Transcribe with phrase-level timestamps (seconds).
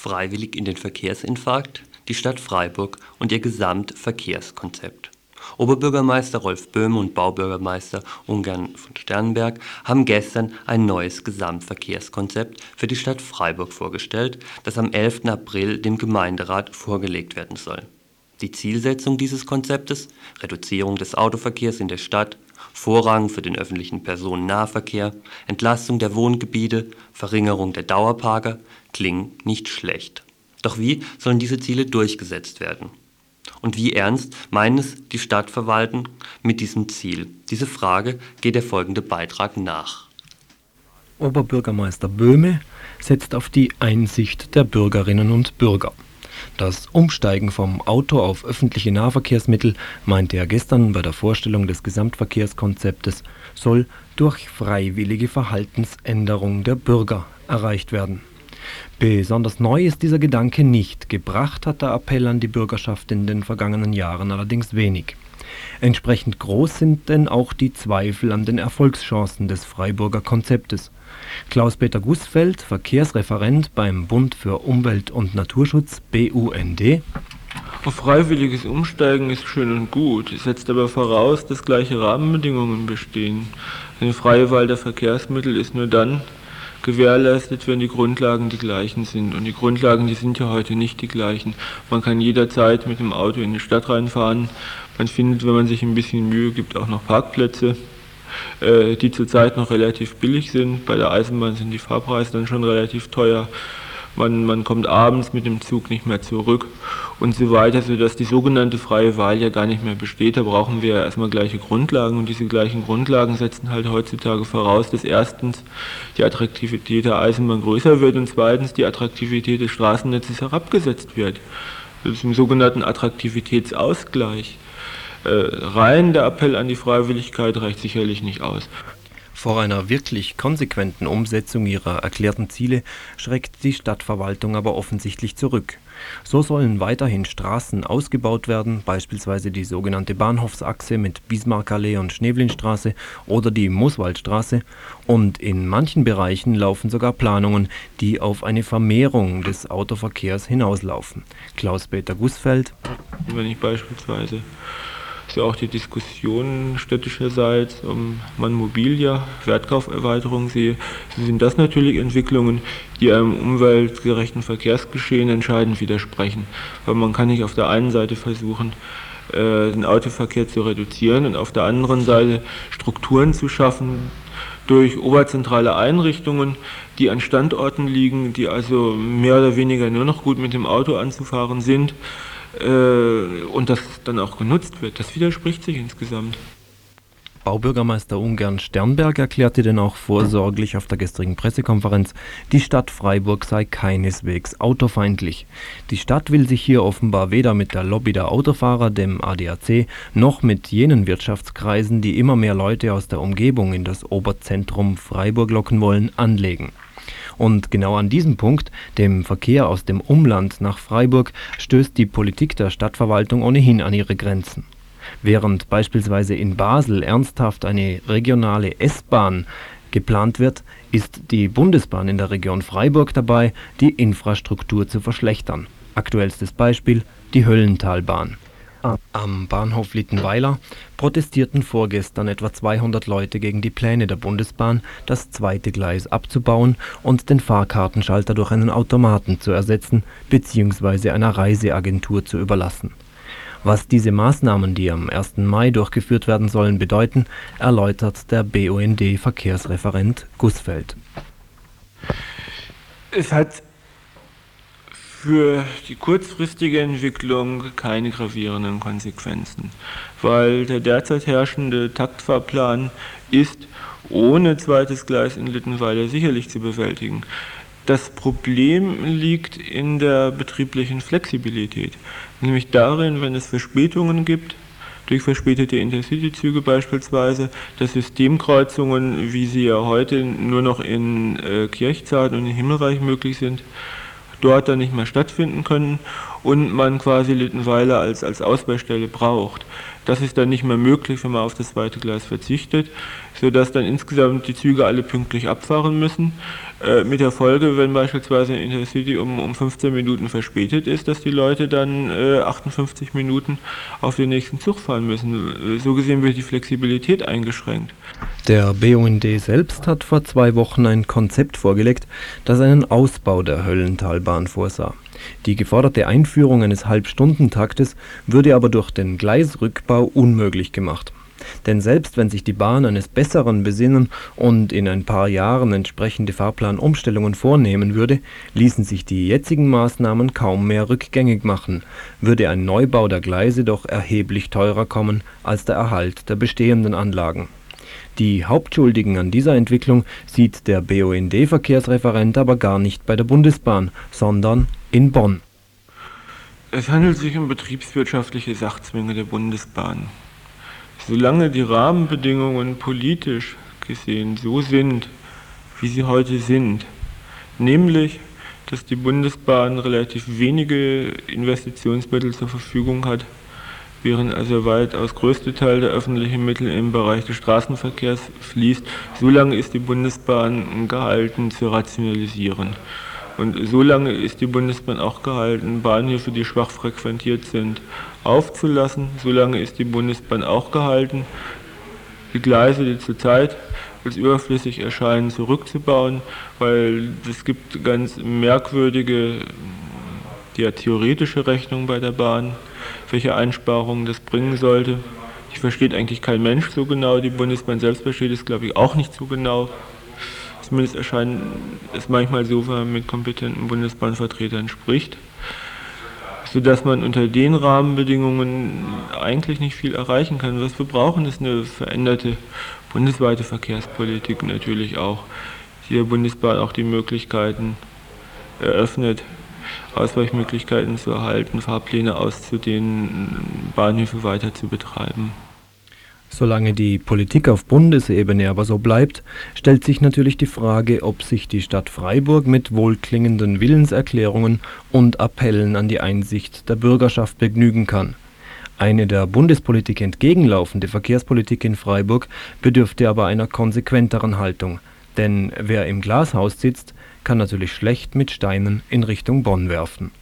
[0.00, 5.10] Freiwillig in den Verkehrsinfarkt die Stadt Freiburg und ihr Gesamtverkehrskonzept.
[5.56, 12.94] Oberbürgermeister Rolf Böhme und Baubürgermeister Ungern von Sternberg haben gestern ein neues Gesamtverkehrskonzept für die
[12.94, 15.24] Stadt Freiburg vorgestellt, das am 11.
[15.24, 17.82] April dem Gemeinderat vorgelegt werden soll.
[18.40, 20.06] Die Zielsetzung dieses Konzeptes
[20.40, 22.38] Reduzierung des Autoverkehrs in der Stadt,
[22.78, 25.12] Vorrang für den öffentlichen Personennahverkehr,
[25.48, 28.60] Entlastung der Wohngebiete, Verringerung der Dauerparker
[28.92, 30.22] klingen nicht schlecht.
[30.62, 32.90] Doch wie sollen diese Ziele durchgesetzt werden?
[33.62, 36.08] Und wie ernst meint es die Stadtverwaltung
[36.44, 37.26] mit diesem Ziel?
[37.50, 40.06] Diese Frage geht der folgende Beitrag nach.
[41.18, 42.60] Oberbürgermeister Böhme
[43.00, 45.92] setzt auf die Einsicht der Bürgerinnen und Bürger.
[46.56, 49.74] Das Umsteigen vom Auto auf öffentliche Nahverkehrsmittel,
[50.06, 53.22] meinte er gestern bei der Vorstellung des Gesamtverkehrskonzeptes,
[53.54, 58.20] soll durch freiwillige Verhaltensänderung der Bürger erreicht werden.
[58.98, 63.44] Besonders neu ist dieser Gedanke nicht, gebracht hat der Appell an die Bürgerschaft in den
[63.44, 65.16] vergangenen Jahren allerdings wenig.
[65.80, 70.90] Entsprechend groß sind denn auch die Zweifel an den Erfolgschancen des Freiburger Konzeptes.
[71.50, 77.02] Klaus-Peter Gußfeld, Verkehrsreferent beim Bund für Umwelt und Naturschutz BUND.
[77.90, 83.48] Freiwilliges Umsteigen ist schön und gut, setzt aber voraus, dass gleiche Rahmenbedingungen bestehen.
[84.00, 86.20] Eine freie Wahl der Verkehrsmittel ist nur dann
[86.82, 89.34] gewährleistet, wenn die Grundlagen die gleichen sind.
[89.34, 91.54] Und die Grundlagen, die sind ja heute nicht die gleichen.
[91.90, 94.48] Man kann jederzeit mit dem Auto in die Stadt reinfahren.
[94.98, 97.76] Man findet, wenn man sich ein bisschen Mühe gibt, auch noch Parkplätze.
[98.60, 100.84] Äh, die zurzeit noch relativ billig sind.
[100.86, 103.48] Bei der Eisenbahn sind die Fahrpreise dann schon relativ teuer.
[104.16, 106.66] Man, man kommt abends mit dem Zug nicht mehr zurück
[107.20, 110.36] und so weiter, sodass die sogenannte freie Wahl ja gar nicht mehr besteht.
[110.36, 115.04] Da brauchen wir erstmal gleiche Grundlagen und diese gleichen Grundlagen setzen halt heutzutage voraus, dass
[115.04, 115.62] erstens
[116.16, 121.38] die Attraktivität der Eisenbahn größer wird und zweitens die Attraktivität des Straßennetzes herabgesetzt wird.
[122.02, 124.58] Das ist im sogenannten Attraktivitätsausgleich.
[125.28, 128.68] Äh, rein der Appell an die Freiwilligkeit reicht sicherlich nicht aus.
[129.34, 132.82] Vor einer wirklich konsequenten Umsetzung ihrer erklärten Ziele
[133.16, 135.78] schreckt die Stadtverwaltung aber offensichtlich zurück.
[136.24, 142.94] So sollen weiterhin Straßen ausgebaut werden, beispielsweise die sogenannte Bahnhofsachse mit Bismarckallee und Schnevlinstraße
[143.26, 144.62] oder die Mooswaldstraße,
[145.06, 147.68] und in manchen Bereichen laufen sogar Planungen,
[148.00, 151.22] die auf eine Vermehrung des Autoverkehrs hinauslaufen.
[151.56, 152.72] Klaus-Peter Gußfeld.
[153.32, 154.40] Wenn ich beispielsweise
[155.36, 160.76] ja auch die Diskussion städtischerseits um man Mobilia, Wertkauferweiterung sehe,
[161.16, 162.62] sind das natürlich Entwicklungen,
[163.00, 166.46] die einem umweltgerechten Verkehrsgeschehen entscheidend widersprechen.
[166.86, 168.72] Weil man kann nicht auf der einen Seite versuchen,
[169.32, 174.10] äh, den Autoverkehr zu reduzieren und auf der anderen Seite Strukturen zu schaffen
[174.66, 176.56] durch oberzentrale Einrichtungen,
[176.98, 180.96] die an Standorten liegen, die also mehr oder weniger nur noch gut mit dem Auto
[180.96, 181.94] anzufahren sind
[182.60, 184.98] äh, und das dann auch genutzt wird.
[184.98, 186.36] Das widerspricht sich insgesamt.
[187.48, 192.12] Baubürgermeister Ungern Sternberg erklärte denn auch vorsorglich auf der gestrigen Pressekonferenz,
[192.52, 195.46] die Stadt Freiburg sei keineswegs autofeindlich.
[195.90, 200.42] Die Stadt will sich hier offenbar weder mit der Lobby der Autofahrer, dem ADAC, noch
[200.42, 205.80] mit jenen Wirtschaftskreisen, die immer mehr Leute aus der Umgebung in das Oberzentrum Freiburg locken
[205.80, 206.72] wollen, anlegen.
[207.38, 212.56] Und genau an diesem Punkt, dem Verkehr aus dem Umland nach Freiburg, stößt die Politik
[212.56, 214.64] der Stadtverwaltung ohnehin an ihre Grenzen.
[215.22, 219.46] Während beispielsweise in Basel ernsthaft eine regionale S-Bahn
[219.90, 225.66] geplant wird, ist die Bundesbahn in der Region Freiburg dabei, die Infrastruktur zu verschlechtern.
[225.94, 228.36] Aktuellstes Beispiel die Höllentalbahn
[229.12, 230.58] am Bahnhof Littenweiler
[230.96, 237.30] protestierten vorgestern etwa 200 Leute gegen die Pläne der Bundesbahn, das zweite Gleis abzubauen und
[237.30, 241.10] den Fahrkartenschalter durch einen Automaten zu ersetzen bzw.
[241.10, 242.92] einer Reiseagentur zu überlassen.
[243.64, 245.38] Was diese Maßnahmen, die am 1.
[245.38, 247.26] Mai durchgeführt werden sollen, bedeuten,
[247.58, 250.96] erläutert der BUND-Verkehrsreferent Gußfeld.
[253.10, 253.62] Es hat
[255.22, 259.70] für die kurzfristige Entwicklung keine gravierenden Konsequenzen,
[260.22, 262.92] weil der derzeit herrschende Taktfahrplan
[263.32, 263.66] ist
[264.10, 267.22] ohne zweites Gleis in Littenweiler sicherlich zu bewältigen.
[267.86, 271.94] Das Problem liegt in der betrieblichen Flexibilität,
[272.40, 274.54] nämlich darin, wenn es Verspätungen gibt,
[275.06, 277.50] durch verspätete Intercity-Züge beispielsweise,
[277.80, 283.38] dass Systemkreuzungen, wie sie ja heute nur noch in äh, Kirchzarten und in Himmelreich möglich
[283.38, 283.64] sind,
[284.40, 285.98] dort dann nicht mehr stattfinden können
[286.42, 289.64] und man quasi Littenweiler als, als Ausbeistelle braucht.
[290.08, 292.88] Das ist dann nicht mehr möglich, wenn man auf das zweite Gleis verzichtet,
[293.38, 296.32] sodass dann insgesamt die Züge alle pünktlich abfahren müssen.
[296.82, 301.20] Äh, mit der Folge, wenn beispielsweise ein Intercity um, um 15 Minuten verspätet ist, dass
[301.20, 303.58] die Leute dann äh, 58 Minuten
[304.00, 305.78] auf den nächsten Zug fahren müssen.
[305.84, 307.92] So gesehen wird die Flexibilität eingeschränkt.
[308.46, 312.06] Der BUND selbst hat vor zwei Wochen ein Konzept vorgelegt,
[312.46, 314.94] das einen Ausbau der Höllentalbahn vorsah.
[315.46, 321.12] Die geforderte Einführung eines Halbstundentaktes würde aber durch den Gleisrückbau unmöglich gemacht.
[321.66, 326.32] Denn selbst wenn sich die Bahn eines Besseren besinnen und in ein paar Jahren entsprechende
[326.32, 328.20] Fahrplanumstellungen vornehmen würde,
[328.54, 331.82] ließen sich die jetzigen Maßnahmen kaum mehr rückgängig machen,
[332.20, 337.48] würde ein Neubau der Gleise doch erheblich teurer kommen als der Erhalt der bestehenden Anlagen.
[338.18, 344.66] Die Hauptschuldigen an dieser Entwicklung sieht der BUND-Verkehrsreferent aber gar nicht bei der Bundesbahn, sondern
[344.90, 345.42] in Bonn.
[346.70, 350.08] Es handelt sich um betriebswirtschaftliche Sachzwänge der Bundesbahn.
[351.06, 353.56] Solange die Rahmenbedingungen politisch
[353.86, 355.08] gesehen so sind,
[355.80, 356.86] wie sie heute sind,
[357.58, 358.20] nämlich
[358.66, 363.24] dass die Bundesbahn relativ wenige Investitionsmittel zur Verfügung hat,
[364.02, 368.86] während also weitaus größte Teil der öffentlichen Mittel im Bereich des Straßenverkehrs fließt,
[369.18, 372.76] solange ist die Bundesbahn gehalten zu rationalisieren.
[373.38, 377.80] Und so lange ist die Bundesbahn auch gehalten, Bahnhöfe, die schwach frequentiert sind,
[378.24, 379.10] aufzulassen.
[379.22, 381.24] So lange ist die Bundesbahn auch gehalten,
[382.34, 383.56] die Gleise, die zurzeit
[384.04, 386.20] als überflüssig erscheinen, zurückzubauen,
[386.58, 389.42] weil es gibt ganz merkwürdige,
[390.56, 392.56] ja, theoretische Rechnungen bei der Bahn,
[393.10, 394.98] welche Einsparungen das bringen sollte.
[395.54, 398.96] Die versteht eigentlich kein Mensch so genau, die Bundesbahn selbst versteht es, glaube ich, auch
[398.96, 399.68] nicht so genau.
[400.62, 401.40] Zumindest erscheint
[401.96, 405.16] es manchmal so, wenn man mit kompetenten Bundesbahnvertretern spricht,
[406.52, 408.84] sodass man unter den Rahmenbedingungen
[409.18, 410.60] eigentlich nicht viel erreichen kann.
[410.60, 412.36] Was wir brauchen, ist eine veränderte
[412.92, 415.24] bundesweite Verkehrspolitik natürlich auch,
[415.88, 417.76] die der Bundesbahn auch die Möglichkeiten
[418.60, 419.22] eröffnet,
[419.94, 425.32] Ausweichmöglichkeiten zu erhalten, Fahrpläne auszudehnen, Bahnhöfe weiter zu betreiben.
[426.30, 429.22] Solange die Politik auf Bundesebene aber so bleibt,
[429.54, 434.60] stellt sich natürlich die Frage, ob sich die Stadt Freiburg mit wohlklingenden Willenserklärungen
[434.92, 438.14] und Appellen an die Einsicht der Bürgerschaft begnügen kann.
[438.76, 442.28] Eine der Bundespolitik entgegenlaufende Verkehrspolitik in Freiburg
[442.62, 444.78] bedürfte aber einer konsequenteren Haltung,
[445.16, 446.94] denn wer im Glashaus sitzt,
[447.24, 450.12] kann natürlich schlecht mit Steinen in Richtung Bonn werfen